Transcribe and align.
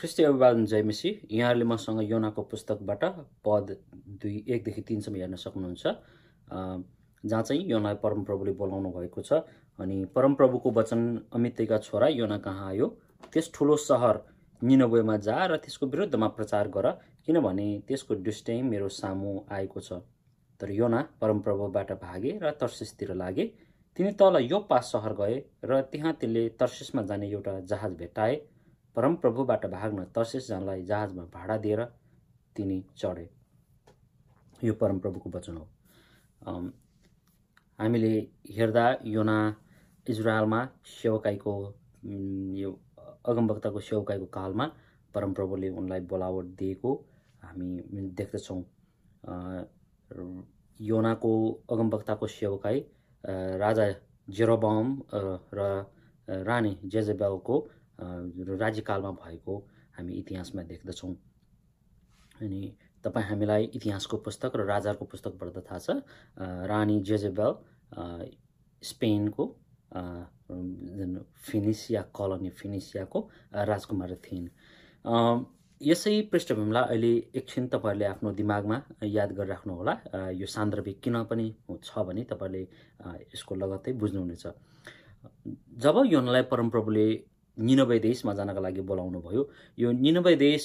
Christie 0.00 0.22
अभिवादन 0.24 0.64
जयमेसी 0.66 1.10
यहाँहरूले 1.30 1.64
मसँग 1.64 2.00
योनाको 2.10 2.42
पुस्तकबाट 2.50 3.04
पद 3.44 3.76
दुई 4.20 4.44
एकदेखि 4.48 4.82
तिनसम्म 4.88 5.16
हेर्न 5.16 5.36
सक्नुहुन्छ। 5.36 5.86
जहाँ 7.24 7.42
चाहिँ 7.42 7.64
योना 7.70 7.92
परमप्रभुले 8.00 8.52
बोलाउनु 8.56 8.90
भएको 8.90 9.22
छ। 9.22 9.44
अनि 9.78 10.04
परमप्रभुको 10.14 10.70
वचन 10.70 11.00
अमितैका 11.34 11.78
छोरा 11.78 12.08
योना 12.08 12.38
कहाँ 12.38 12.68
आयो? 12.68 12.86
त्यस 13.32 13.50
ठुलो 13.54 13.76
सहर 13.76 14.20
निनोवेमा 14.62 15.16
जा 15.16 15.44
र 15.46 15.56
त्यसको 15.58 15.86
विरुद्धमा 15.86 16.28
प्रचार 16.32 16.68
गर 16.68 16.90
किनभने 17.26 17.66
त्यसको 17.88 18.14
दुष्टै 18.24 18.60
मेरो 18.62 18.88
सामु 18.90 19.38
आएको 19.52 19.80
छ। 19.80 20.00
तर 20.60 20.70
योना 20.70 21.00
परमप्रभुबाट 21.20 21.92
भागे 22.00 22.38
र 22.42 22.50
तर्सिसतिर 22.56 23.14
लागे। 23.14 23.44
तिनी 23.96 24.12
तल 24.16 24.36
योप्पा 24.40 24.78
सहर 24.80 25.12
गए 25.20 25.36
र 25.64 25.80
त्यहाँ 25.92 26.12
तिनले 26.20 26.48
तर्सिसमा 26.56 27.02
जाने 27.02 27.28
एउटा 27.30 27.58
जहाज 27.68 27.92
भेट्टाए। 27.96 28.40
परमप्रभुबाट 29.00 29.64
भाग्न 29.66 30.04
तर्सिस 30.14 30.48
जानलाई 30.48 30.82
जहाजमा 30.84 31.22
भाडा 31.34 31.56
दिएर 31.56 31.84
तिनी 32.56 32.78
चढे। 32.98 33.28
यो 34.62 34.72
परमप्रभुको 34.76 35.30
वचन 35.36 35.56
हो। 35.56 35.64
हामीले 37.78 38.10
हेर्दा 38.56 38.84
योना 39.06 39.36
इजरायलमा 40.06 40.60
सेवकाईको 40.86 41.54
यो 42.60 42.70
अगमवक्ताको 43.24 43.80
सेवकाईको 43.80 44.26
कालमा 44.36 44.66
परमप्रभुले 45.14 45.68
उनलाई 45.80 46.00
बोलावट 46.12 46.52
दिएको 46.60 46.94
हामी 47.42 48.06
देख्दछौँ। 48.20 48.60
योनाको 50.80 51.32
अगमवक्ताको 51.72 52.26
सेवकाई 52.36 52.84
राजा 53.64 53.90
जेरोबम 54.36 54.96
र 55.14 55.68
रानी 56.44 56.78
जेजेबेलको 56.84 57.56
राज्यकालमा 58.00 59.10
भएको 59.22 59.54
हामी 59.96 60.12
इतिहासमा 60.14 60.62
देख्दछौँ। 60.62 61.14
अनि 62.40 62.60
तपाईँ 63.04 63.26
हामीलाई 63.26 63.64
इतिहासको 63.74 64.16
पुस्तक 64.26 64.56
र 64.56 64.64
राजाको 64.66 65.04
पुस्तक 65.04 65.32
पढ्दा 65.40 65.60
थाहा 65.68 65.78
छ 65.78 65.88
रानी 66.68 67.00
जेजेबेल 67.02 67.52
स्पेनको 68.82 69.44
फिनिसिया 71.46 72.02
कलोनी 72.16 72.50
फिनिसियाको 72.50 73.18
राजकुमारी 73.70 74.16
थिइन्। 74.26 74.48
यसै 75.80 76.14
पृष्ठभूमिलाई 76.32 76.84
अहिले 76.84 77.12
एकछिन 77.34 77.66
तपाईँहरूले 77.68 78.06
आफ्नो 78.06 78.30
दिमागमा 78.32 78.76
याद 79.04 79.30
गरिराख्नुहोला 79.32 79.94
यो 80.40 80.46
सान्दर्भिक 80.46 81.00
किन 81.04 81.16
पनि 81.24 81.46
छ 81.84 81.98
भने 82.06 82.22
तपाईँहरूले 82.30 82.62
यसको 83.32 83.54
लगत्तै 83.54 83.92
बुझ्नुहुनेछ। 83.92 84.44
जब 85.82 85.96
योनलाई 86.06 86.42
परमप्रभुले 86.52 87.06
निनबै 87.56 87.98
देशमा 87.98 88.34
जानका 88.34 88.60
लागि 88.60 88.80
बोलाउनु 88.90 89.20
भयो 89.20 89.42
यो 89.78 89.92
निनबै 89.92 90.34
देश 90.36 90.62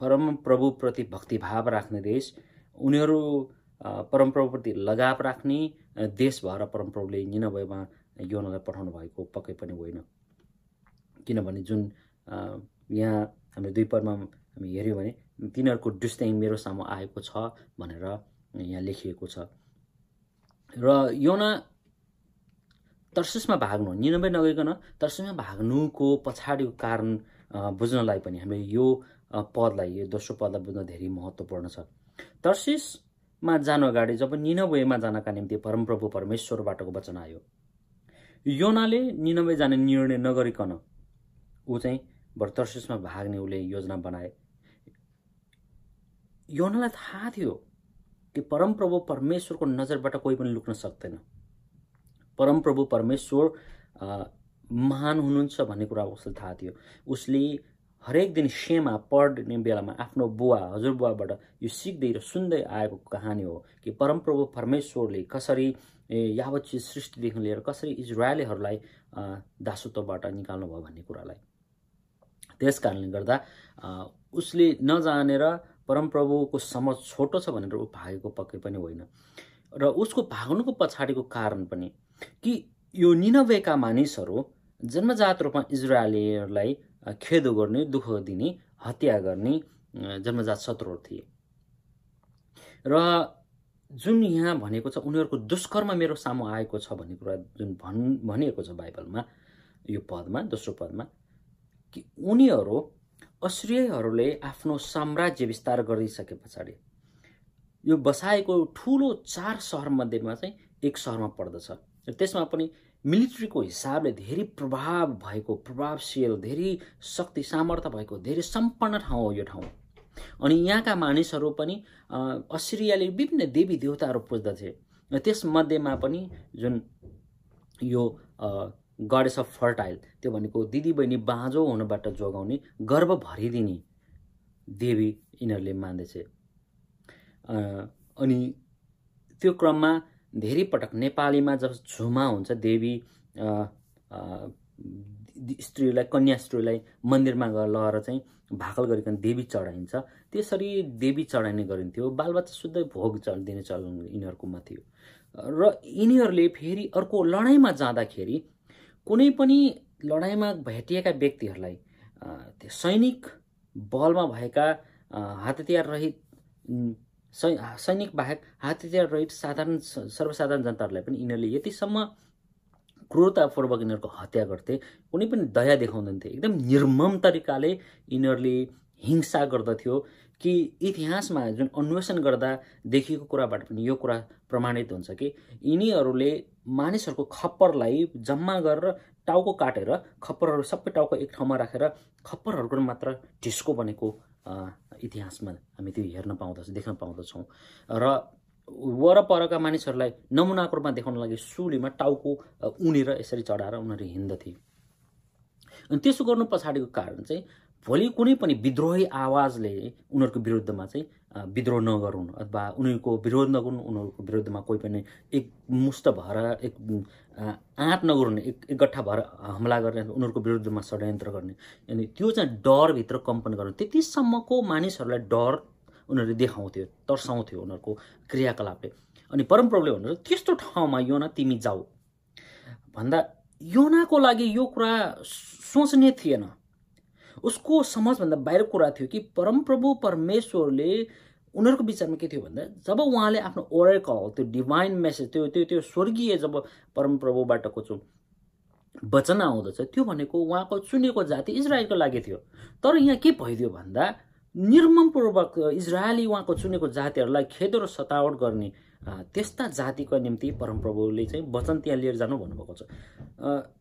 परमप्रभुप्रति 0.00 1.02
भक्तिभाव 1.12 1.68
राख्ने 1.68 2.00
देश 2.00 2.34
उनीहरू 2.78 3.18
परमप्रभुप्रति 4.12 4.72
लगाव 4.88 5.22
राख्ने 5.22 5.58
देश 6.16 6.40
भएर 6.44 6.64
परमप्रभुले 6.74 7.24
निनबैमा 7.26 7.78
योनालाई 8.30 8.60
पठाउनु 8.66 8.90
भएको 8.92 9.24
पक्कै 9.34 9.52
पनि 9.60 9.72
होइन। 9.72 9.98
किनभने 11.26 11.62
जुन 11.62 11.80
यहाँ 12.90 13.22
हामीले 13.54 13.72
दुई 13.72 13.84
पदमा 13.92 14.12
हामी 14.14 14.68
हेऱ्यौँ 14.76 14.96
भने 14.98 15.12
तिनीहरूको 15.54 15.90
दुष्टै 16.02 16.32
मेरो 16.32 16.56
सामु 16.56 16.82
आएको 16.88 17.20
छ 17.20 17.30
भनेर 17.78 18.04
यहाँ 18.62 18.82
लेखिएको 18.82 19.26
छ। 19.26 19.46
र 20.74 21.10
योना 21.14 21.48
तर्सिसमा 23.16 23.56
भाग्नु 23.56 23.92
निनबै 24.02 24.30
नगइकन 24.30 24.70
तर्सिसमा 25.00 25.32
भाग्नुको 25.36 26.06
पछाडिको 26.26 26.72
कारण 26.82 27.08
बुझ्नलाई 27.78 28.18
पनि 28.24 28.38
हामीले 28.38 28.60
यो 28.74 28.86
पदलाई 29.56 29.90
यो 29.98 30.06
दोस्रो 30.14 30.36
पदलाई 30.40 30.62
बुझ्न 30.66 30.84
धेरै 30.86 31.08
महत्त्वपूर्ण 31.08 31.68
छ। 31.68 31.76
तर्सिसमा 32.44 33.56
जानु 33.68 33.86
अगाडि 33.86 34.16
जब 34.16 34.34
निनवेमा 34.44 34.96
जानका 35.04 35.32
निम्ति 35.32 35.56
परमप्रभु 35.66 36.08
परमेश्वरबाटको 36.16 36.90
वचन 36.92 37.16
आयो 37.16 37.40
योनाले 38.46 39.00
निनवे 39.24 39.56
जाने 39.56 39.76
निर्णय 39.76 40.16
नगरिकन 40.18 40.72
ऊ 41.68 41.78
चाहिँ 41.78 42.00
बरु 42.38 42.50
तर्सिसमा 42.56 42.96
भाग्ने 42.98 43.38
उसले 43.38 43.58
योजना 43.60 43.96
बनाए। 44.06 44.30
योनालाई 46.48 46.88
थाहा 46.96 47.30
थियो 47.36 47.52
कि 48.34 48.40
परमप्रभु 48.50 48.98
परमेश्वरको 49.08 49.66
नजरबाट 49.66 50.16
कोही 50.16 50.36
पनि 50.36 50.50
लुक्न 50.50 50.72
सक्दैन। 50.72 51.18
परमप्रभु 52.38 52.84
परमेश्वर 52.92 53.52
महान 54.70 55.18
हुनुहुन्छ 55.18 55.60
भन्ने 55.60 55.86
कुरा 55.86 56.04
उसलाई 56.06 56.34
थाहा 56.34 56.54
थियो। 56.54 56.72
उसले 57.06 57.42
हरेक 58.02 58.32
दिन 58.34 58.48
सेमा 58.48 58.96
पढ्ने 59.10 59.56
बेलामा 59.62 59.92
आफ्नो 60.00 60.26
बुवा 60.38 60.58
हजुरबुवाबाट 60.74 61.30
यो 61.62 61.68
सिक्दै 61.70 62.12
र 62.12 62.20
सुन्दै 62.22 62.62
आएको 62.62 62.96
कहानी 63.12 63.42
हो 63.42 63.56
कि 63.84 63.90
परमप्रभु 64.00 64.44
परमेश्वरले 64.56 65.22
कसरी 65.30 65.68
यावत 66.10 66.62
चिज 66.66 66.82
सृष्टिदेखि 66.84 67.40
लिएर 67.40 67.60
कसरी 67.68 67.90
इजरायलीहरूलाई 68.02 68.80
दासत्वबाट 69.62 70.26
निकाल्नु 70.26 70.66
भयो 70.66 70.80
भन्ने 70.82 71.02
कुरालाई। 71.02 71.36
त्यस 72.60 72.78
कारणले 72.78 73.08
गर्दा 73.10 73.36
उसले 74.34 74.66
नजानेर 74.82 75.44
परमप्रभुको 75.88 76.58
समझ 76.58 76.96
छोटो 77.06 77.38
छ 77.38 77.50
भनेर 77.50 77.74
ऊ 77.74 77.86
भागेको 77.94 78.28
पक्कै 78.34 78.58
पनि 78.58 78.78
होइन। 78.78 79.02
र 79.72 79.86
उसको 80.02 80.22
भाग्नुको 80.32 80.72
पछाडिको 80.80 81.22
कारण 81.30 81.64
पनि 81.66 81.92
कि 82.44 82.54
यो 82.94 83.12
निनवेका 83.14 83.76
मानिसहरू 83.76 84.44
जन्मजात 84.80 85.42
रूपमा 85.42 85.62
इजरायलीहरूलाई 85.72 86.76
खेदो 87.22 87.54
गर्ने 87.54 87.84
दुःख 87.84 88.08
दिने 88.24 88.58
हत्या 88.86 89.18
गर्ने 89.20 89.60
जन्मजात 89.94 90.58
शत्रुहरू 90.58 91.02
थिए। 91.06 91.22
र 92.86 92.94
जुन 93.90 94.22
यहाँ 94.24 94.58
भनेको 94.58 94.90
छ 94.90 94.98
उनीहरूको 94.98 95.36
दुष्कर्म 95.52 95.94
मेरो 95.96 96.14
सामु 96.14 96.46
आएको 96.48 96.78
छ 96.78 96.92
भन्ने 96.92 97.16
कुरा 97.16 97.36
जुन 97.58 97.74
भन् 97.76 98.16
भनिएको 98.26 98.62
छ 98.62 98.70
बाइबलमा 98.72 99.24
यो 99.90 100.00
पदमा 100.10 100.42
दोस्रो 100.48 100.72
पदमा 100.80 101.04
कि 101.94 102.04
उनीहरू 102.18 102.78
अस्ट्रियहरूले 103.44 104.28
आफ्नो 104.44 104.78
साम्राज्य 104.78 105.46
विस्तार 105.46 105.82
गरिसके 105.82 106.34
पछाडि 106.34 106.74
यो 107.84 107.96
बसाएको 107.96 108.54
ठुलो 108.76 109.12
चार 109.26 109.56
सहरमध्येमा 109.60 110.34
चाहिँ 110.34 110.54
एक 110.84 110.96
सहरमा 110.98 111.26
पर्दछ। 111.38 111.70
र 112.08 112.12
त्यसमा 112.12 112.44
पनि 112.52 112.70
मिलिट्रीको 113.04 113.60
हिसाबले 113.62 114.12
धेरै 114.12 114.44
प्रभाव 114.58 115.12
भएको 115.24 115.54
प्रभावशील 115.66 116.36
धेरै 116.40 116.76
शक्ति 117.16 117.42
सामर्थ्य 117.42 117.90
भएको 117.90 118.18
धेरै 118.26 118.42
सम्पन्न 118.42 118.98
ठाउँ 118.98 119.22
हो 119.24 119.32
यो 119.32 119.44
ठाउँ। 119.44 119.64
अनि 120.42 120.54
यहाँका 120.68 120.94
मानिसहरू 120.94 121.50
पनि 121.58 121.74
अ, 122.10 122.18
अस्ट्रियाले 122.52 123.08
विभिन्न 123.08 123.50
देवी 123.52 123.76
देवताहरू 123.76 124.20
पुज्दथे। 124.30 124.70
त्यसमध्येमा 125.10 125.94
पनि 126.02 126.20
जुन 126.56 126.80
यो 127.82 128.02
गडेस 129.12 129.38
अफ 129.38 129.48
फर्टाइल 129.58 129.96
त्यो 130.22 130.30
भनेको 130.32 130.64
दिदीबहिनी 130.72 131.16
बाँझो 131.30 131.64
हुनबाट 131.66 132.08
जोगाउने 132.18 132.58
गर्व 132.82 133.16
भरिदिने 133.18 133.78
देवी 134.68 135.08
यिनीहरूले 135.42 135.72
मान्दथे। 135.72 136.22
अनि 138.22 138.38
त्यो 139.42 139.52
क्रममा 139.60 139.92
धेरै 140.34 140.62
पटक 140.72 140.94
नेपालीमा 140.94 141.56
जब 141.56 141.72
झुमा 141.72 142.24
हुन्छ 142.26 142.52
देवी 142.52 142.94
स्त्रीलाई 145.60 146.04
कन्या 146.12 146.36
स्त्रीलाई 146.36 146.80
मन्दिरमा 147.04 147.46
लगेर 147.46 148.00
चाहिँ 148.00 148.20
भाकल 148.52 148.84
गरिकन 148.84 149.16
देवी 149.16 149.42
चढाइन्छ। 149.42 149.94
त्यसरी 150.32 150.70
देवी 151.02 151.24
चढाइने 151.24 151.64
गरिन्थ्यो। 151.64 152.10
बालबच्चा 152.10 152.54
शुद्ध 152.54 152.76
भोग 152.94 153.18
चल 153.20 153.44
दिने 153.44 153.62
चलन 153.62 154.08
यिनीहरूकोमा 154.12 154.60
थियो 154.70 154.82
र 155.58 155.70
यिनीहरूले 155.84 156.46
फेरि 156.56 156.84
अर्को 156.96 157.22
लडाइँमा 157.24 157.70
जाँदाखेरि 157.80 158.38
कुनै 159.06 159.28
पनि 159.38 159.58
लडाइँमा 160.04 160.52
भेटिएका 160.68 161.10
व्यक्तिहरूलाई 161.22 161.76
सैनिक 162.72 163.26
बलमा 163.76 164.24
भएका 164.34 164.66
हतियार 165.46 165.86
रहित 165.86 166.20
सै 167.34 167.56
सैनिक 167.78 168.16
बाहेक 168.16 168.42
हात 168.60 168.84
रहित 168.86 169.30
साधारण 169.32 169.78
सर्वसाधारण 170.10 170.62
जनताहरूलाई 170.62 171.02
पनि 171.02 171.16
यिनीहरूले 171.18 171.48
यतिसम्म 171.52 172.04
क्रूरतापूर्वक 173.10 173.80
यिनीहरूको 173.80 174.10
हत्या 174.16 174.44
गर्थे 174.46 174.76
कुनै 175.12 175.26
पनि 175.28 175.46
दया 175.54 175.76
देखाउँदैन 175.78 176.18
थिए 176.20 176.32
एकदम 176.32 176.58
निर्मम 176.64 177.18
तरिकाले 177.20 177.70
यिनीहरूले 177.70 178.56
हिंसा 179.02 179.44
गर्दथ्यो 179.46 179.98
कि 180.40 180.52
इतिहासमा 180.82 181.48
जुन 181.52 181.68
अन्वेषण 181.76 182.18
गर्दा 182.22 182.50
देखिएको 182.88 183.24
कुराबाट 183.26 183.62
पनि 183.64 183.86
यो 183.86 183.94
कुरा 183.96 184.16
प्रमाणित 184.50 184.92
हुन्छ 184.92 185.10
कि 185.14 185.32
यिनीहरूले 185.64 186.30
मानिसहरूको 186.78 187.24
खप्परलाई 187.32 188.06
जम्मा 188.24 188.58
गरेर 188.62 188.92
टाउको 189.28 189.52
काटेर 189.58 189.90
खप्परहरू 190.22 190.62
सबै 190.66 190.90
टाउको 190.92 191.16
एक 191.18 191.32
ठाउँमा 191.34 191.56
राखेर 191.58 191.88
खप्परहरूको 192.24 192.80
मात्र 192.82 193.16
ढिस्को 193.42 193.74
बनेको 193.74 194.10
इतिहासमा 194.46 195.50
हामी 195.50 195.90
त्यो 195.92 196.04
हेर्न 196.04 196.34
पाउँदछ 196.34 196.70
देख्न 196.70 196.94
पाउँदछौँ। 197.00 197.44
र 197.88 198.04
वरपरका 199.02 199.58
मानिसहरूलाई 199.58 200.10
नमुनाको 200.32 200.76
रूपमा 200.76 200.90
देखाउन 200.96 201.16
लागि 201.18 201.36
सुलीमा 201.36 201.88
टाउको 201.98 202.30
उनेर 202.80 203.10
यसरी 203.20 203.42
चढाएर 203.42 203.74
उनीहरू 203.74 204.06
हिँड्दथे। 204.06 204.50
अनि 205.90 205.98
त्यसो 205.98 206.24
गर्नु 206.24 206.44
पछाडिको 206.46 206.86
कारण 206.94 207.22
चाहिँ 207.22 207.42
भोलि 207.86 208.08
कुनै 208.16 208.34
पनि 208.42 208.54
विद्रोही 208.64 209.04
आवाजले 209.04 209.74
उनीहरूको 210.12 210.40
विरुद्धमा 210.40 210.86
चाहिँ 210.86 211.06
विद्रोह 211.54 211.80
नगरून् 211.80 212.28
अथवा 212.42 212.62
उनीहरूको 212.78 213.16
विरोध 213.24 213.48
नगरून् 213.50 213.80
उनीहरूको 213.80 214.22
विरुद्धमा 214.22 214.60
कोही 214.68 214.78
पनि 214.78 215.04
एक 215.32 215.50
मुष्ट 215.70 216.08
भएर 216.18 216.36
एक 216.66 216.74
आँट 217.78 218.00
नगरून् 218.04 218.38
एक 218.38 218.66
एकगट्ठा 218.70 219.02
भएर 219.02 219.20
हमला 219.56 219.80
गर्ने 219.80 220.02
उनीहरूको 220.02 220.40
विरुद्धमा 220.40 220.80
षड्यन्त्र 220.80 221.30
गर्ने। 221.30 221.54
अनि 221.90 222.06
त्यो 222.16 222.30
चाहिँ 222.30 222.50
डरभित्र 222.66 223.18
कम्पन 223.26 223.52
गर्ने। 223.58 223.72
त्यतिसम्मको 223.80 224.62
मानिसहरूलाई 224.62 225.18
डर 225.34 225.52
उनीहरूले 226.08 226.34
देखाउँथ्यो 226.44 226.84
तर्साउँथ्यो 227.08 227.60
उनीहरूको 227.62 227.92
क्रियाकलापले। 228.30 228.90
अनि 229.32 229.42
परमप्रभुले 229.50 229.90
भन्नुहुन्छ 229.90 230.28
त्यस्तो 230.28 230.52
ठाउँमा 230.62 230.98
योना 231.00 231.26
तिमी 231.36 231.58
जाऊ। 231.58 231.82
भन्दा 232.96 233.18
योनाको 233.60 234.18
लागि 234.18 234.46
यो 234.56 234.64
कुरा 234.74 234.92
सोच्ने 235.24 236.10
थिएन। 236.20 236.44
उसको 237.42 237.82
समाजभन्दा 237.82 238.36
बाहिर 238.48 238.62
कुरा 238.72 238.90
थियो 238.90 239.08
कि 239.08 239.18
परमप्रभु 239.36 239.94
परमेश्वरले 240.02 240.90
उनीहरूको 241.54 241.84
विचारमा 241.84 242.16
के 242.16 242.28
थियो 242.28 242.40
भन्दा 242.40 242.62
जब 242.86 243.00
उहाँले 243.00 243.38
आफ्नो 243.40 243.68
ओरेकल 243.72 244.28
त्यो 244.36 244.44
डिभाइन 244.52 244.92
मेसेज 244.98 245.32
त्यो 245.32 245.46
त्यो 245.54 245.64
त्यो 245.64 245.80
स्वर्गीय 245.80 246.36
जब 246.38 246.62
परमप्रभुबाटको 246.96 247.80
चाहिँ 247.80 248.00
वचन 249.12 249.40
आउँदछ 249.42 249.80
त्यो 249.80 250.04
भनेको 250.04 250.38
उहाँको 250.44 250.78
चुनेको 250.78 251.22
जाति 251.24 251.52
इजरायलको 251.52 251.94
लागि 251.94 252.20
थियो। 252.20 252.36
तर 252.84 252.96
यहाँ 252.96 253.16
के 253.16 253.30
भइदियो 253.40 253.68
भन्दा 253.70 254.04
निर्ममपूर्वक 254.54 255.54
इजरायली 255.72 256.26
उहाँको 256.26 256.54
चुनेको 256.54 256.88
जातिहरूलाई 256.88 257.44
खेदो 257.50 257.78
र 257.78 257.86
सतावट 257.88 258.34
गर्ने 258.40 258.72
त्यस्ता 259.02 259.66
जातिको 259.68 260.18
निम्ति 260.18 260.50
परमप्रभुले 260.60 261.24
चाहिँ 261.26 261.44
वचन 261.50 261.78
त्यहाँ 261.80 261.98
लिएर 262.00 262.16
जानु 262.16 262.38
भन्नुभएको 262.38 262.74
छ। 262.74 262.82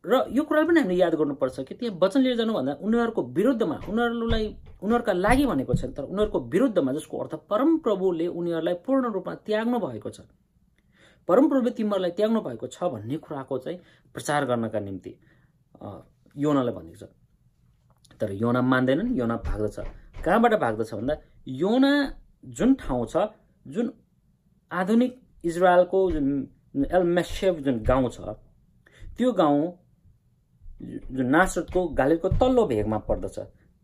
र 0.05 0.25
यो 0.33 0.43
कुरा 0.43 0.63
पनि 0.65 0.79
हामीले 0.79 0.99
याद 0.99 1.15
गर्नुपर्छ 1.15 1.59
कि 1.61 1.75
त्यहाँ 1.75 1.97
वचन 2.01 2.21
लिएर 2.21 2.35
जानु 2.37 2.53
भन्दा 2.53 2.73
उनीहरूको 2.81 3.21
विरुद्धमा 3.37 3.77
उनीहरूलाई 3.89 4.45
उनीहरूका 4.81 5.13
लागि 5.13 5.45
भनेको 5.45 5.73
छैन 5.75 5.91
तर 5.93 6.03
उनीहरूको 6.03 6.39
विरुद्धमा 6.49 6.91
जसको 6.93 7.17
अर्थ 7.17 7.33
परमप्रभुले 7.45 8.27
उनीहरूलाई 8.27 8.73
पूर्ण 8.81 9.11
रूपमा 9.13 9.33
त्याग्नु 9.45 9.79
भएको 9.79 10.09
छ। 10.09 10.25
परमप्रभुले 11.29 11.71
तिमीहरूलाई 11.77 12.11
त्याग्नु 12.17 12.41
भएको 12.41 12.67
छ 12.67 12.83
भन्ने 12.89 13.17
कुराको 13.21 13.57
चाहिँ 13.57 13.77
प्रचार 14.15 14.45
गर्नका 14.45 14.79
निम्ति 14.79 15.11
योनालाई 16.35 16.73
भनेको 16.73 16.97
छ। 16.97 17.03
तर 18.17 18.31
योना 18.33 18.61
मान्दैनन् 18.63 19.17
योना 19.17 19.35
भाग्दछ। 19.45 19.77
कहाँबाट 20.25 20.53
भाग्दछ 20.59 20.93
भन्दा 20.93 21.15
योना 21.47 21.91
जुन 22.57 22.73
ठाउँ 22.81 23.05
छ 23.07 23.27
जुन 23.65 23.93
आधुनिक 24.71 25.13
इजरायलको 25.43 25.99
जुन 26.11 26.27
एल 26.91 27.03
मेसेभ 27.17 27.59
जुन 27.65 27.83
गाउँ 27.83 28.09
छ 28.09 28.35
त्यो 29.17 29.31
गाउँ 29.33 29.61
जुन 31.11 31.25
नासरतको 31.27 31.87
गालिलको 31.99 32.29
तल्लो 32.41 32.65
भेगमा 32.67 32.97
पर्दछ 33.09 33.39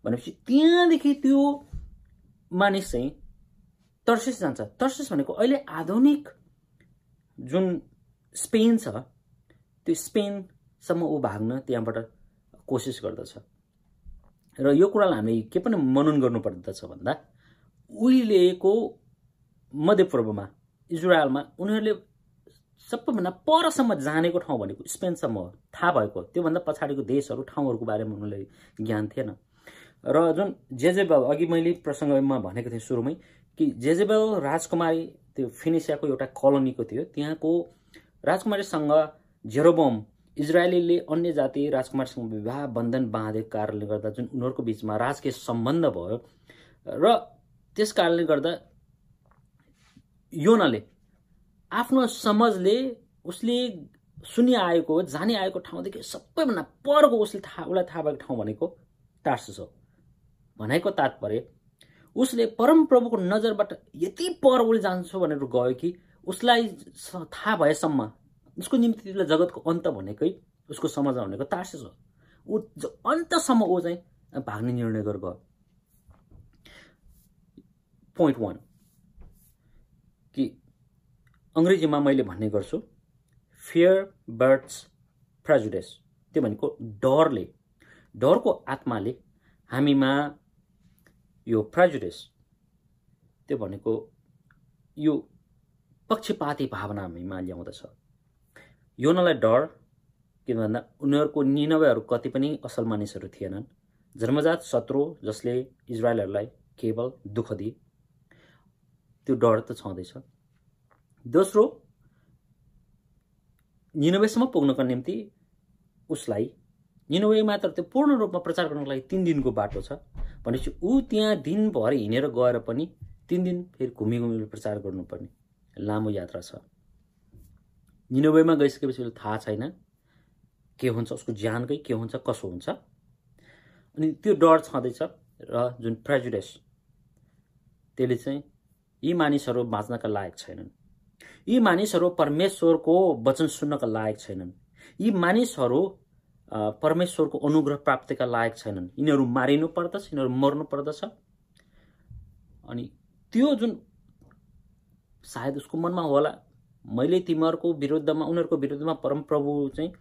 भनेपछि 0.06 0.32
त्यहाँदेखि 0.48 1.14
त्यो 1.24 1.42
मानिस 2.52 2.92
चाहिँ 2.92 3.10
तर्सिस 4.08 4.40
जान्छ। 4.40 4.62
तर्सिस 4.80 5.12
भनेको 5.12 5.34
अहिले 5.34 5.58
आधुनिक 5.80 6.30
जुन 7.38 7.66
स्पेन 8.36 8.78
छ 8.78 8.88
त्यो 8.88 9.96
स्पेनसम्म 9.96 11.04
ऊ 11.04 11.20
भाग्न 11.22 11.60
त्यहाँबाट 11.68 11.98
कोसिस 12.68 13.00
गर्दछ। 13.04 13.38
र 14.60 14.74
यो 14.74 14.88
कुरालाई 14.88 15.18
हामीले 15.18 15.42
के 15.54 15.60
पनि 15.60 15.78
मनन 15.96 16.22
गर्नुपर्दछ 16.22 16.84
भन्दा 16.86 17.14
उहिलेको 17.92 18.74
मध्यपूर्वमा 19.74 20.46
इजरायलमा 20.92 21.42
उनीहरूले 21.60 21.94
सबैभन्दा 22.90 23.30
परसम्म 23.48 23.96
जानेको 24.08 24.40
ठाउँ 24.40 24.60
भनेको 24.60 24.84
स्पेनसम्म 24.88 25.38
हो। 25.38 25.52
थाहा 25.76 25.92
भएको 25.92 26.22
त्योभन्दा 26.34 26.60
पछाडिको 26.68 27.02
देशहरू 27.04 27.42
ठाउँहरूको 27.52 27.86
बारेमा 27.86 28.14
उनीहरूलाई 28.16 28.46
ज्ञान 28.82 29.08
थिएन। 29.08 29.30
र 30.06 30.18
जुन 30.34 30.56
जेजेबल 30.74 31.24
अघि 31.32 31.46
मैले 31.46 31.72
प्रसङ्गमा 31.86 32.38
भनेको 32.40 32.70
थिएँ 32.72 32.80
सुरुमै 32.80 33.14
कि 33.60 33.66
जेजेबल 33.84 34.40
राजकुमारी 34.42 35.02
त्यो 35.36 35.48
फिनिसियाको 35.62 36.08
एउटा 36.08 36.26
कलोनीको 36.42 36.84
थियो 36.84 37.04
त्यहाँको 37.16 37.52
राजकुमारीसँग 38.26 38.92
जेरोबोम 39.46 39.96
इजरायलीले 40.38 40.98
अन्य 41.10 41.32
जाति 41.34 41.70
राजकुमारसँग 41.70 42.32
विवाह 42.34 42.66
बन्धन 42.68 43.10
बाँधेको 43.12 43.50
कारणले 43.50 43.86
गर्दा 43.86 44.10
जुन 44.10 44.26
उनीहरूको 44.34 44.64
बिचमा 44.64 44.98
राजकीय 44.98 45.32
सम्बन्ध 45.32 45.86
भयो 45.86 46.18
र 46.88 47.16
त्यस 47.76 47.92
कारणले 47.92 48.24
गर्दा 48.24 48.52
योनाले 50.34 50.84
आफ्नो 51.72 52.08
समझले 52.08 52.78
उसले 53.26 53.58
सुनि 54.26 54.54
आएको 54.54 55.02
जाने 55.04 55.36
आएको 55.36 55.60
ठाउँदेखि 55.60 56.04
सबैभन्दा 56.04 56.62
परको 56.86 57.18
उसले 57.18 57.42
थाहा 57.42 57.66
उसलाई 57.66 57.84
थाहा 57.84 58.02
भएको 58.04 58.26
ठाउँ 58.26 58.40
भनेको 58.40 58.68
टार्सस 59.26 59.60
हो। 59.60 59.74
भनाइको 60.60 60.90
तात्पर्य 60.90 61.48
उसले 62.16 62.46
परमप्रभुको 62.60 63.18
नजरबाट 63.18 63.74
यति 63.96 64.30
पर 64.44 64.60
उसले 64.60 64.82
जान्छु 64.82 65.20
भनेर 65.20 65.38
गयो 65.38 65.74
कि 65.74 65.94
उसलाई 66.28 66.68
थाहा 67.14 67.56
भएसम्म 67.56 68.12
उसको 68.58 68.78
निम्ति 68.78 69.02
त्यसलाई 69.04 69.28
जगतको 69.28 69.60
अन्त 69.72 69.88
भनेकै 69.98 70.30
उसको 70.70 70.88
समझ 70.88 71.14
भनेको 71.16 71.44
तार्सिस 71.54 71.82
हो। 71.82 71.92
ऊ 72.48 72.60
अन्तसम्म 73.12 73.64
ऊ 73.64 73.80
चाहिँ 73.82 74.44
भाग्ने 74.48 74.72
निर्णय 74.74 75.02
गरेर 75.04 75.20
गयो 75.24 75.42
पोइन्ट 78.18 78.38
वान 78.40 78.56
कि 80.36 80.46
अङ्ग्रेजीमा 81.56 82.00
मैले 82.00 82.24
भन्ने 82.24 82.50
गर्छु 82.50 82.82
फियर 83.64 83.96
बर्ड्स 84.42 84.82
प्रेजुडेस 85.46 85.88
त्यो 86.36 86.42
भनेको 86.44 86.68
डरले 87.04 87.46
डरको 88.16 88.52
आत्माले 88.74 89.14
हामीमा 89.70 90.12
यो 91.48 91.62
प्रेजुडेस 91.76 92.18
त्यो 93.50 93.58
भनेको 93.58 93.94
यो 94.98 95.14
पक्षपाती 96.10 96.66
भावना 96.74 97.02
हामीमा 97.02 97.40
ल्याउँदछ। 97.40 97.82
योनालाई 99.00 99.34
डर 99.42 99.66
किन 100.48 100.58
भन्दा 100.58 100.80
उनीहरूको 101.02 101.42
निनवेहरू 101.44 102.02
कति 102.12 102.30
पनि 102.30 102.50
असल 102.66 102.86
मानिसहरू 102.86 103.28
थिएनन्। 103.30 103.64
जन्मजात 104.16 104.62
शत्रु 104.64 105.02
जसले 105.24 105.54
इजरायलहरूलाई 105.90 106.46
केवल 106.80 107.12
दुःख 107.36 107.52
दिए 107.54 107.72
त्यो 109.28 109.36
डर 109.36 109.60
त 109.62 109.76
छँदैछ। 109.78 110.14
दोस्रो 111.26 111.64
निनवेसम्म 113.96 114.46
पुग्नको 114.54 114.84
निम्ति 114.84 115.16
उसलाई 116.10 116.50
निनवे 117.10 117.42
मात्र 117.44 117.70
त्यो 117.70 117.84
पूर्ण 117.94 118.18
रूपमा 118.20 118.40
प्रचार 118.40 118.68
गर्नको 118.68 118.90
लागि 118.90 119.02
तिन 119.10 119.24
दिनको 119.24 119.52
बाटो 119.52 119.82
छ। 119.82 120.00
भनेपछि 120.46 120.72
ऊ 120.82 121.02
त्यहाँ 121.10 121.36
दिनभर 121.42 121.94
हिँडेर 121.94 122.28
गएर 122.32 122.60
पनि 122.66 122.86
तिन 123.30 123.44
दिन 123.44 123.64
फेरि 123.78 123.92
घुमी 123.92 124.20
घुमी 124.20 124.46
प्रचार 124.46 124.80
गर्नुपर्ने 124.80 125.30
लामो 125.86 126.10
यात्रा 126.10 126.42
छ। 126.42 126.56
निनवेमा 128.12 128.56
गइसकेपछि 128.56 129.10
थाहा 129.18 129.38
छैन 129.38 129.64
के 130.80 130.88
हुन्छ 130.90 131.12
उसको 131.12 131.34
ज्यानकै 131.34 131.78
के 131.86 131.94
हुन्छ 131.94 132.16
कसो 132.28 132.48
हुन्छ। 132.48 132.70
अनि 132.70 134.12
त्यो 134.24 134.34
डर 134.42 134.60
छँदैछ 134.60 135.00
र 135.50 135.76
जुन 135.82 135.96
प्रेजुडेस 136.06 136.48
त्यसले 137.98 138.16
चाहिँ 138.16 138.42
यी 139.04 139.14
मानिसहरू 139.14 139.64
बाँच्नका 139.74 140.10
लायक 140.10 140.36
छैनन्। 140.38 140.70
यी 141.48 141.60
मानिसहरू 141.60 142.10
परमेश्वरको 142.20 142.96
वचन 143.24 143.48
सुन्नका 143.48 143.88
लायक 143.88 144.20
छैनन्। 144.20 144.52
यी 145.00 145.12
मानिसहरू 145.12 145.82
परमेश्वरको 146.82 147.38
अनुग्रह 147.48 147.76
प्राप्तिका 147.86 148.26
लायक 148.26 148.56
छैनन्। 148.58 148.90
यिनीहरू 149.00 149.26
मारिनु 149.38 149.68
पर्दछ 149.78 150.04
यिनीहरू 150.06 150.30
मर्नु 150.44 150.64
पर्दछ। 150.74 151.04
अनि 152.70 152.84
त्यो 153.34 153.54
जुन 153.56 153.72
सायद 155.24 155.58
उसको 155.58 155.78
मनमा 155.78 156.02
होला 156.02 156.32
मैले 156.88 157.20
तिमीहरूको 157.28 157.74
विरुद्धमा 157.74 158.26
उनीहरूको 158.26 158.58
विरुद्धमा 158.58 158.94
परमप्रभु 159.04 159.54
चाहिँ 159.76 159.92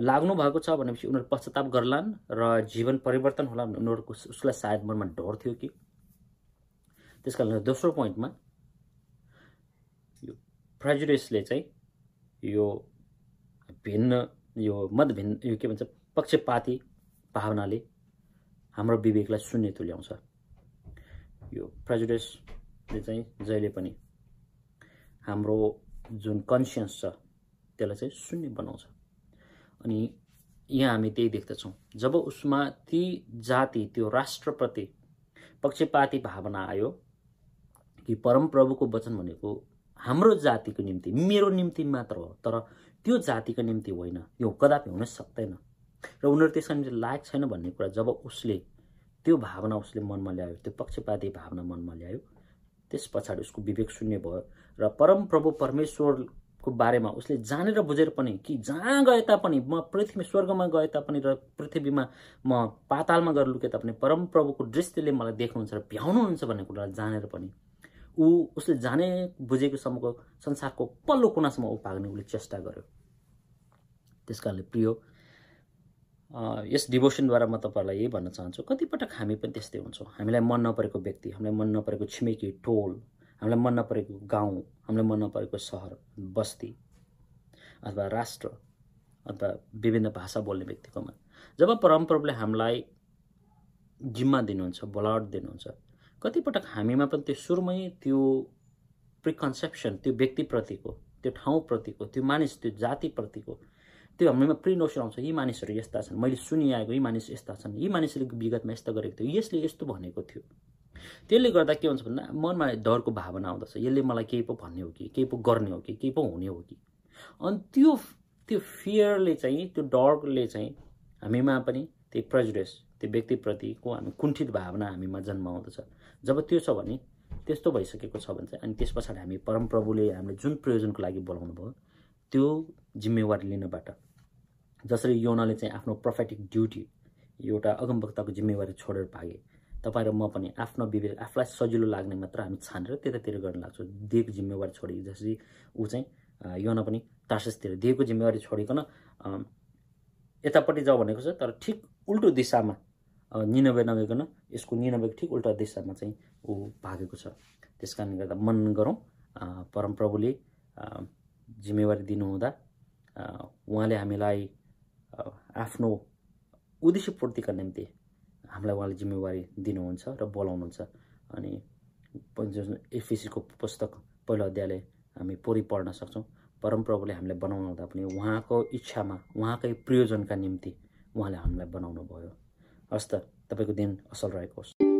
लाग्नु 0.00 0.34
भएको 0.34 0.58
छ 0.58 0.70
भनेपछि 0.78 1.06
उनीहरू 1.08 1.26
पश्चाताप 1.30 1.66
गर्लान् 1.72 2.12
र 2.30 2.60
जीवन 2.74 2.98
परिवर्तन 3.04 3.46
होला 3.46 3.64
उनीहरूको 3.64 4.12
उसलाई 4.30 4.52
सायद 4.52 4.84
मनमा 4.84 5.04
डर 5.18 5.36
थियो 5.44 5.54
कि। 5.54 5.68
त्यस 7.24 7.34
कारण 7.36 7.62
दोस्रो 7.62 7.90
पोइन्टमा 7.92 8.28
यो 10.22 10.34
प्रेजुडिसले 10.80 11.42
चाहिँ 11.42 11.64
यो 12.42 12.66
भिन्न 13.84 14.26
यो 14.58 14.88
मत 14.92 15.12
भिन्न 15.16 15.38
यो 15.44 15.56
के 15.56 15.68
भन्छ 15.68 15.82
पक्षपाती 16.16 16.80
भावनाले 17.34 17.82
हाम्रो 18.76 18.96
विवेकलाई 18.98 19.40
शून्य 19.40 19.70
तुल्याउँछ। 19.78 20.12
यो 21.54 21.66
प्रेजुडिसले 21.86 23.00
चाहिँ 23.00 23.24
जहिले 23.42 23.68
पनि 23.68 23.94
हाम्रो 25.24 25.56
जुन 26.12 26.40
कन्सियन्स 26.48 27.00
छ 27.00 27.04
त्यसलाई 27.78 27.96
चाहिँ 27.96 28.12
शून्य 28.16 28.48
बनाउँछ। 28.50 28.86
अनि 29.84 29.98
यहाँ 30.70 30.92
हामी 30.92 31.10
त्यही 31.10 31.28
देख्दछौँ 31.28 31.72
जब 31.96 32.14
उसमा 32.16 32.68
ती 32.88 33.02
जाति 33.46 33.84
त्यो 33.94 34.08
राष्ट्रप्रति 34.08 34.88
पक्षपाती 35.62 36.18
भावना 36.18 36.64
आयो 36.66 36.88
कि 38.08 38.14
परमप्रभुको 38.14 38.86
वचन 38.86 39.16
भनेको 39.16 39.50
हाम्रो 40.00 40.34
जातिको 40.34 40.82
निम्ति 40.82 41.12
मेरो 41.12 41.48
निम्ति 41.50 41.84
मात्र 41.84 42.16
हो 42.16 42.36
तर 42.44 42.58
त्यो 43.06 43.18
जातिको 43.18 43.62
निम्ति 43.62 43.90
होइन 43.90 44.22
यो 44.42 44.50
कदापि 44.50 44.90
हुन 44.90 45.04
सक्दैन। 45.04 45.56
र 46.24 46.26
उनीहरू 46.26 46.52
त्यसका 46.52 46.74
निम्ति 46.74 46.96
लायक 46.96 47.24
छैन 47.26 47.44
भन्ने 47.46 47.70
कुरा 47.70 47.88
जब 47.88 48.08
उसले 48.08 48.56
त्यो 49.26 49.36
भावना 49.38 49.76
उसले 49.76 50.02
मनमा 50.02 50.32
ल्यायो 50.32 50.54
त्यो 50.54 50.72
पक्षपाती 50.78 51.28
भावना 51.30 51.62
मनमा 51.62 51.94
ल्यायो 51.94 52.18
त्यस 52.92 53.06
पछाडि 53.14 53.40
उसको 53.40 53.62
विवेक 53.62 53.90
शून्य 53.90 54.18
भयो 54.18 54.40
र 54.78 54.88
परम 55.00 55.24
प्रभु 55.32 55.50
परमेश्वरको 55.60 56.70
बारेमा 56.70 57.10
उसले 57.18 57.36
जानेर 57.50 57.80
बुझेर 57.82 58.08
पनि 58.16 58.32
कि 58.46 58.56
जहाँ 58.68 59.04
गए 59.04 59.20
तापनि 59.28 59.60
म 59.60 59.80
पृथ्वी 59.92 60.24
स्वर्गमा 60.24 60.66
गए 60.74 60.86
तापनि 60.94 61.20
र 61.24 61.34
पृथ्वीमा 61.58 62.06
म 62.46 62.66
पातालमा 62.90 63.32
गएर 63.32 63.46
लुके 63.46 63.68
तापनि 63.68 63.92
परम 64.02 64.26
प्रभुको 64.34 64.64
दृष्टिले 64.66 65.12
मलाई 65.12 65.32
देख्नुहुन्छ 65.42 65.74
र 65.74 65.78
भ्याउनुहुन्छ 65.90 66.44
भन्ने 66.44 66.64
कुरालाई 66.64 66.92
जानेर 66.92 67.26
पनि 67.34 67.50
ऊ 68.18 68.26
उसले 68.56 68.76
जाने 68.78 69.08
बुझेको 69.40 69.76
सम्मको 69.76 70.12
संसारको 70.44 70.84
पल्लो 71.08 71.28
कुनासम्म 71.34 71.66
ऊ 71.66 71.76
भाग्ने 71.84 72.08
उसले 72.08 72.22
चेष्टा 72.32 72.58
गर्यो। 72.58 72.82
त्यस 74.28 74.40
कारणले 74.40 74.62
प्रियो 74.72 74.92
यस 76.34 76.86
डिभोसनद्वारा 76.90 77.46
म 77.46 77.56
तपाईँहरूलाई 77.60 77.96
यही 77.96 78.08
भन्न 78.08 78.30
चाहन्छु 78.30 78.62
कतिपटक 78.68 79.12
हामी 79.12 79.34
पनि 79.36 79.52
त्यस्तै 79.52 79.78
हुन्छौँ। 79.78 80.06
हामीलाई 80.18 80.40
मन 80.40 80.60
नपरेको 80.66 80.98
व्यक्ति 80.98 81.30
हामीलाई 81.30 81.54
मन 81.56 81.76
नपरेको 81.76 82.04
छिमेकी 82.08 82.50
टोल 82.64 82.92
हामीलाई 83.42 83.60
मन 83.60 83.78
नपरेको 83.78 84.14
गाउँ 84.26 84.60
हामीलाई 84.88 85.06
मन 85.08 85.22
नपरेको 85.24 85.58
सहर 85.58 85.96
बस्ती 86.36 86.70
अथवा 87.84 88.06
राष्ट्र 88.16 88.48
अथवा 89.26 89.48
विभिन्न 89.76 90.08
भाषा 90.16 90.40
बोल्ने 90.40 90.64
व्यक्तिकोमा 90.64 91.12
जब 91.58 91.70
परमप्रभुले 91.82 92.32
हामीलाई 92.32 92.84
जिम्मा 94.00 94.40
दिनुहुन्छ 94.42 94.84
बलाट 94.96 95.22
दिनुहुन्छ 95.34 95.68
कतिपटक 96.22 96.64
हामीमा 96.66 97.06
पनि 97.12 97.22
त्यो 97.22 97.34
सुरुमै 97.34 97.78
त्यो 98.02 98.20
प्रिकन्सेप्सन 99.24 99.96
त्यो 100.02 100.12
व्यक्तिप्रतिको 100.14 100.90
त्यो 101.22 101.32
ठाउँप्रतिको 101.36 102.06
त्यो 102.06 102.22
मानिस 102.24 102.60
त्यो 102.62 102.70
जातिप्रतिको 102.78 103.58
त्यो 104.18 104.30
हामीमा 104.30 104.54
प्रि 104.62 104.74
नोसन 104.76 105.00
आउँछ 105.00 105.18
यी 105.18 105.32
मानिसहरू 105.32 105.74
यस्ता 105.74 106.00
छन्। 106.02 106.18
मैले 106.20 106.36
सुनिआएको 106.36 106.92
यी 106.92 106.98
मानिस 106.98 107.30
यस्ता 107.30 107.54
छन्। 107.54 107.76
यी 107.78 107.88
मानिसले 107.88 108.24
विगतमा 108.24 108.72
यस्तो 108.72 108.92
गरेको 108.92 109.16
थियो। 109.18 109.38
यसले 109.38 109.64
यस्तो 109.64 109.86
भनेको 109.86 110.22
थियो। 110.22 110.42
त्यसले 111.28 111.50
गर्दा 111.50 111.74
के 111.74 111.88
हुन्छ 111.88 112.02
भन्दा 112.04 112.22
मनमा 112.30 112.66
डरको 112.86 113.10
भावना 113.10 113.48
आउँदछ। 113.48 113.76
यसले 113.76 114.02
मलाई 114.02 114.24
केही 114.24 114.42
पो 114.42 114.54
भन्ने 114.62 114.82
हो 114.82 114.90
कि 114.90 115.08
केही 115.14 115.24
पो 115.26 115.36
गर्ने 115.36 115.70
हो 115.70 115.80
कि 115.80 115.92
केही 115.94 116.12
पो 116.12 116.22
हुने 116.22 116.46
हो 116.46 116.60
कि। 116.68 116.76
अनि 117.42 117.58
त्यो 117.74 117.96
त्यो 118.48 118.58
फियरले 118.58 119.34
चाहिँ 119.34 119.68
त्यो 119.74 119.84
डरले 119.94 120.46
चाहिँ 120.46 120.70
हामीमा 121.22 121.58
पनि 121.66 121.82
त्यो 122.12 122.22
प्रेजुडेस 122.30 122.70
त्यो 123.00 123.10
व्यक्तिप्रतिको 123.10 123.92
हामी 123.92 124.10
कुण्ठित 124.18 124.50
भावना 124.50 124.86
हामीमा 124.88 125.20
जन्माउँदछ। 125.20 125.80
जब 126.24 126.40
त्यो 126.48 126.58
छ 126.60 126.70
भने 126.70 126.98
त्यस्तो 127.46 127.70
भइसकेको 127.70 128.18
छ 128.18 128.30
भने 128.30 128.46
चाहिँ 128.46 128.62
अनि 128.62 128.74
त्यस 128.74 128.92
पछाडि 128.96 129.18
हामी 129.18 129.36
परमप्रभुले 129.46 130.10
हामीले 130.12 130.36
जुन 130.36 130.54
प्रयोजनको 130.62 131.02
लागि 131.02 131.20
बोलाउनु 131.20 131.52
भयो 131.52 131.74
त्यो 132.32 132.46
जिम्मेवारी 132.96 133.48
लिनबाट। 133.48 133.88
जसरी 134.84 135.14
योनाले 135.20 135.54
चाहिँ 135.54 135.74
आफ्नो 135.74 135.94
प्रोफेटिक 136.04 136.38
ड्युटी 136.52 136.86
एउटा 137.40 137.70
अगमवक्ताको 137.82 138.32
जिम्मेवारी 138.32 138.72
छोडेर 138.72 139.04
भागे। 139.14 139.38
तपाईँ 139.84 140.06
र 140.06 140.10
म 140.10 140.28
पनि 140.32 140.52
आफ्नो 140.58 140.86
विवेक 140.86 141.18
आफूलाई 141.18 141.46
सजिलो 141.48 141.86
लाग्ने 141.86 142.14
मात्र 142.16 142.40
हामी 142.40 142.56
छानेर 142.62 142.94
त्यतातिर 143.02 143.38
गर्न 143.44 143.60
लाग्छौँ। 143.60 143.86
दिएको 144.10 144.32
जिम्मेवारी 144.32 144.72
छोडि 144.72 145.02
जसरी 145.04 145.32
ऊ 145.76 145.86
चाहिँ 145.86 146.04
योना 146.62 146.82
पनि 146.82 146.98
तार्ससतिर 147.28 147.76
दिएको 147.82 148.04
जिम्मेवारी 148.04 148.38
छोडिकन 148.38 148.78
यतापट्टि 150.44 150.82
जाऊ 150.82 150.98
भनेको 150.98 151.20
छ 151.20 151.34
तर 151.38 151.50
ठिक 151.62 151.76
उल्टो 152.08 152.30
दिशामा 152.30 152.74
निनबे 153.32 153.82
नगइकन 153.84 154.20
यसको 154.54 154.76
निनबेको 154.76 155.14
ठिक 155.18 155.32
उल्टा 155.32 155.52
दिशामा 155.60 155.92
चाहिँ 155.94 156.14
ऊ 156.48 156.52
भागेको 156.82 157.16
छ। 157.16 157.26
त्यस 157.78 157.94
कारणले 157.94 158.16
गर्दा 158.16 158.34
मन 158.38 158.72
गरौँ 158.72 158.94
परमप्रभुले 159.74 160.30
जिम्मेवारी 161.60 162.04
दिनुहुँदा 162.04 162.48
उहाँले 163.68 163.96
हामीलाई 163.96 164.48
आफ्नो 165.56 165.88
उद्देश्य 166.82 167.12
पूर्तिका 167.20 167.52
निम्ति 167.52 167.84
हामीलाई 168.52 168.76
उहाँले 168.76 168.94
जिम्मेवारी 168.94 169.42
दिनुहुन्छ 169.58 170.04
र 170.20 170.24
बोलाउनुहुन्छ। 170.26 170.80
अनि 171.32 171.52
एफिसीको 172.92 173.40
पुस्तक 173.60 173.90
पहिलो 174.28 174.44
अध्यायले 174.44 174.78
हामी 175.16 175.34
पुरै 175.44 175.62
पढ्न 175.70 175.92
सक्छौँ। 175.92 176.24
परमप्रभुले 176.62 177.12
हामीलाई 177.14 177.38
बनाउनु 177.38 177.66
हुँदा 177.66 177.86
पनि 177.88 178.04
उहाँको 178.04 178.56
इच्छामा 178.76 179.16
उहाँकै 179.36 179.72
प्रयोजनका 179.86 180.34
निम्ति 180.36 180.72
उहाँले 181.16 181.38
हामीलाई 181.44 181.68
बनाउनु 181.74 182.02
भयो 182.12 182.30
हस् 182.92 183.08
त 183.10 183.12
तपाईँको 183.50 183.72
दिन 183.72 183.98
असल 184.12 184.30
रहेको 184.30 184.60
होस्। 184.60 184.91